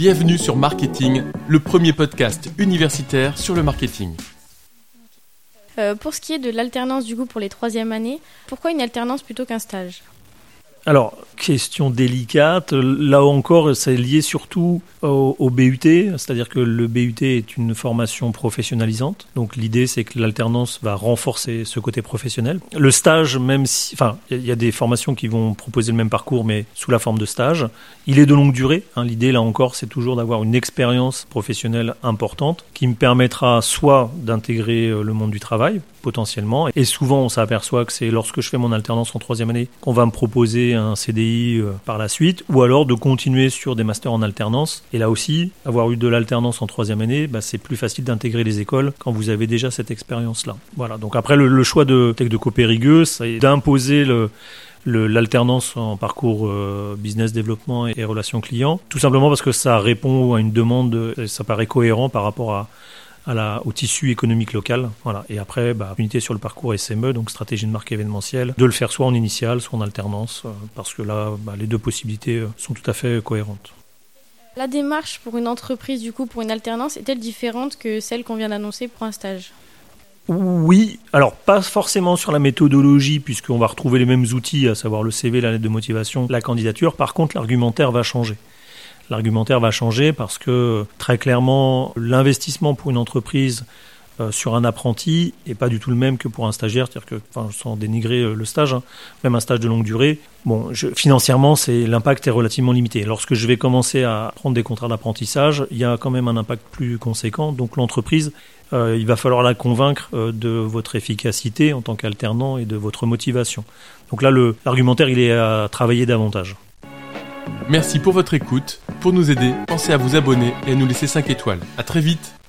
Bienvenue 0.00 0.38
sur 0.38 0.56
Marketing, 0.56 1.24
le 1.46 1.60
premier 1.60 1.92
podcast 1.92 2.48
universitaire 2.56 3.36
sur 3.36 3.54
le 3.54 3.62
marketing. 3.62 4.16
Euh, 5.76 5.94
pour 5.94 6.14
ce 6.14 6.22
qui 6.22 6.32
est 6.32 6.38
de 6.38 6.48
l'alternance 6.48 7.04
du 7.04 7.16
coup 7.16 7.26
pour 7.26 7.38
les 7.38 7.50
troisième 7.50 7.92
années, 7.92 8.18
pourquoi 8.46 8.70
une 8.70 8.80
alternance 8.80 9.20
plutôt 9.20 9.44
qu'un 9.44 9.58
stage? 9.58 10.02
Alors, 10.86 11.18
question 11.40 11.90
délicate. 11.90 12.72
Là 12.72 13.24
encore, 13.24 13.74
c'est 13.74 13.96
lié 13.96 14.20
surtout 14.20 14.82
au, 15.02 15.50
BUT, 15.50 15.78
c'est-à-dire 15.82 16.48
que 16.48 16.60
le 16.60 16.86
BUT 16.86 17.14
est 17.22 17.56
une 17.56 17.74
formation 17.74 18.30
professionnalisante. 18.32 19.26
Donc 19.34 19.56
l'idée, 19.56 19.86
c'est 19.86 20.04
que 20.04 20.18
l'alternance 20.18 20.78
va 20.82 20.94
renforcer 20.94 21.64
ce 21.64 21.80
côté 21.80 22.02
professionnel. 22.02 22.60
Le 22.76 22.90
stage, 22.90 23.38
même 23.38 23.66
si, 23.66 23.94
enfin, 23.94 24.18
il 24.30 24.44
y 24.44 24.52
a 24.52 24.56
des 24.56 24.70
formations 24.70 25.14
qui 25.14 25.28
vont 25.28 25.54
proposer 25.54 25.92
le 25.92 25.96
même 25.96 26.10
parcours, 26.10 26.44
mais 26.44 26.66
sous 26.74 26.90
la 26.90 26.98
forme 26.98 27.18
de 27.18 27.26
stage. 27.26 27.66
Il 28.06 28.18
est 28.18 28.26
de 28.26 28.34
longue 28.34 28.52
durée. 28.52 28.84
Hein. 28.96 29.04
L'idée, 29.04 29.32
là 29.32 29.40
encore, 29.40 29.74
c'est 29.74 29.86
toujours 29.86 30.16
d'avoir 30.16 30.42
une 30.42 30.54
expérience 30.54 31.26
professionnelle 31.30 31.94
importante 32.02 32.64
qui 32.74 32.86
me 32.86 32.94
permettra 32.94 33.62
soit 33.62 34.12
d'intégrer 34.16 34.88
euh, 34.88 35.02
le 35.02 35.12
monde 35.12 35.30
du 35.30 35.40
travail 35.40 35.80
potentiellement. 36.02 36.68
Et 36.74 36.84
souvent, 36.84 37.20
on 37.22 37.28
s'aperçoit 37.28 37.84
que 37.84 37.92
c'est 37.92 38.10
lorsque 38.10 38.40
je 38.40 38.48
fais 38.48 38.56
mon 38.56 38.72
alternance 38.72 39.14
en 39.14 39.18
troisième 39.18 39.50
année 39.50 39.68
qu'on 39.80 39.92
va 39.92 40.06
me 40.06 40.10
proposer 40.10 40.74
un 40.74 40.96
CDI 40.96 41.29
euh, 41.30 41.72
par 41.84 41.98
la 41.98 42.08
suite, 42.08 42.44
ou 42.48 42.62
alors 42.62 42.86
de 42.86 42.94
continuer 42.94 43.50
sur 43.50 43.76
des 43.76 43.84
masters 43.84 44.12
en 44.12 44.22
alternance. 44.22 44.84
Et 44.92 44.98
là 44.98 45.10
aussi, 45.10 45.52
avoir 45.64 45.90
eu 45.90 45.96
de 45.96 46.08
l'alternance 46.08 46.62
en 46.62 46.66
troisième 46.66 47.00
année, 47.00 47.26
bah, 47.26 47.40
c'est 47.40 47.58
plus 47.58 47.76
facile 47.76 48.04
d'intégrer 48.04 48.44
les 48.44 48.60
écoles 48.60 48.92
quand 48.98 49.12
vous 49.12 49.28
avez 49.28 49.46
déjà 49.46 49.70
cette 49.70 49.90
expérience-là. 49.90 50.56
Voilà. 50.76 50.98
Donc 50.98 51.16
après, 51.16 51.36
le, 51.36 51.62
choix 51.62 51.84
de 51.84 52.12
Tech 52.16 52.28
de 52.28 52.36
Copérigueux, 52.36 53.04
c'est 53.04 53.38
d'imposer 53.38 54.04
le 54.04 54.30
l'alternance 54.86 55.76
en 55.76 55.98
parcours 55.98 56.46
euh, 56.48 56.96
business 56.98 57.34
développement 57.34 57.86
et 57.86 58.02
relations 58.02 58.40
clients, 58.40 58.80
tout 58.88 58.98
simplement 58.98 59.28
parce 59.28 59.42
que 59.42 59.52
ça 59.52 59.78
répond 59.78 60.32
à 60.32 60.40
une 60.40 60.52
demande, 60.52 61.14
ça 61.26 61.44
paraît 61.44 61.66
cohérent 61.66 62.08
par 62.08 62.22
rapport 62.22 62.54
à, 62.54 62.68
au 63.26 63.72
tissu 63.72 64.10
économique 64.10 64.52
local. 64.52 64.90
Voilà. 65.04 65.24
Et 65.28 65.38
après, 65.38 65.74
bah, 65.74 65.94
unité 65.98 66.20
sur 66.20 66.34
le 66.34 66.40
parcours 66.40 66.78
SME, 66.78 67.12
donc 67.12 67.30
stratégie 67.30 67.66
de 67.66 67.70
marque 67.70 67.92
événementielle, 67.92 68.54
de 68.56 68.64
le 68.64 68.72
faire 68.72 68.92
soit 68.92 69.06
en 69.06 69.14
initial, 69.14 69.60
soit 69.60 69.78
en 69.78 69.82
alternance, 69.82 70.42
euh, 70.44 70.50
parce 70.74 70.94
que 70.94 71.02
là, 71.02 71.32
bah, 71.38 71.54
les 71.58 71.66
deux 71.66 71.78
possibilités 71.78 72.36
euh, 72.36 72.48
sont 72.56 72.74
tout 72.74 72.88
à 72.88 72.92
fait 72.92 73.22
cohérentes. 73.22 73.72
La 74.56 74.66
démarche 74.66 75.20
pour 75.22 75.38
une 75.38 75.46
entreprise, 75.46 76.02
du 76.02 76.12
coup, 76.12 76.26
pour 76.26 76.42
une 76.42 76.50
alternance, 76.50 76.96
est-elle 76.96 77.20
différente 77.20 77.76
que 77.76 78.00
celle 78.00 78.24
qu'on 78.24 78.34
vient 78.34 78.48
d'annoncer 78.48 78.88
pour 78.88 79.06
un 79.06 79.12
stage? 79.12 79.52
Oui, 80.28 80.98
alors 81.12 81.32
pas 81.32 81.62
forcément 81.62 82.16
sur 82.16 82.30
la 82.30 82.38
méthodologie, 82.38 83.20
puisqu'on 83.20 83.58
va 83.58 83.66
retrouver 83.66 83.98
les 83.98 84.06
mêmes 84.06 84.26
outils, 84.32 84.68
à 84.68 84.74
savoir 84.74 85.02
le 85.02 85.10
CV, 85.10 85.40
la 85.40 85.52
lettre 85.52 85.64
de 85.64 85.68
motivation, 85.68 86.26
la 86.30 86.40
candidature. 86.40 86.94
Par 86.94 87.14
contre, 87.14 87.36
l'argumentaire 87.36 87.90
va 87.90 88.02
changer 88.02 88.36
l'argumentaire 89.10 89.60
va 89.60 89.70
changer 89.70 90.12
parce 90.12 90.38
que 90.38 90.86
très 90.98 91.18
clairement, 91.18 91.92
l'investissement 91.96 92.74
pour 92.74 92.90
une 92.90 92.96
entreprise 92.96 93.64
euh, 94.20 94.30
sur 94.32 94.54
un 94.54 94.64
apprenti 94.64 95.32
n'est 95.46 95.54
pas 95.54 95.68
du 95.68 95.80
tout 95.80 95.90
le 95.90 95.96
même 95.96 96.18
que 96.18 96.28
pour 96.28 96.46
un 96.46 96.52
stagiaire, 96.52 96.88
c'est-à-dire 96.90 97.06
que, 97.06 97.52
sans 97.52 97.76
dénigrer 97.76 98.20
euh, 98.20 98.34
le 98.34 98.44
stage, 98.44 98.74
hein, 98.74 98.82
même 99.24 99.34
un 99.34 99.40
stage 99.40 99.60
de 99.60 99.68
longue 99.68 99.84
durée, 99.84 100.18
financièrement, 100.94 101.56
c'est 101.56 101.86
l'impact 101.86 102.26
est 102.26 102.30
relativement 102.30 102.72
limité. 102.72 103.04
Lorsque 103.04 103.34
je 103.34 103.46
vais 103.46 103.56
commencer 103.56 104.04
à 104.04 104.32
prendre 104.36 104.54
des 104.54 104.62
contrats 104.62 104.88
d'apprentissage, 104.88 105.64
il 105.70 105.78
y 105.78 105.84
a 105.84 105.96
quand 105.96 106.10
même 106.10 106.28
un 106.28 106.36
impact 106.36 106.62
plus 106.70 106.98
conséquent. 106.98 107.52
Donc 107.52 107.76
l'entreprise, 107.76 108.32
euh, 108.72 108.96
il 108.98 109.06
va 109.06 109.16
falloir 109.16 109.42
la 109.42 109.54
convaincre 109.54 110.10
de 110.12 110.48
votre 110.48 110.96
efficacité 110.96 111.72
en 111.72 111.80
tant 111.80 111.96
qu'alternant 111.96 112.58
et 112.58 112.66
de 112.66 112.76
votre 112.76 113.06
motivation. 113.06 113.64
Donc 114.10 114.22
là, 114.22 114.30
l'argumentaire, 114.64 115.08
il 115.08 115.18
est 115.18 115.32
à 115.32 115.68
travailler 115.70 116.04
davantage. 116.04 116.56
Merci 117.68 117.98
pour 117.98 118.12
votre 118.12 118.34
écoute. 118.34 118.80
Pour 119.00 119.12
nous 119.12 119.30
aider, 119.30 119.54
pensez 119.66 119.92
à 119.92 119.96
vous 119.96 120.16
abonner 120.16 120.52
et 120.66 120.72
à 120.72 120.74
nous 120.74 120.86
laisser 120.86 121.06
5 121.06 121.30
étoiles. 121.30 121.60
A 121.78 121.82
très 121.82 122.00
vite 122.00 122.39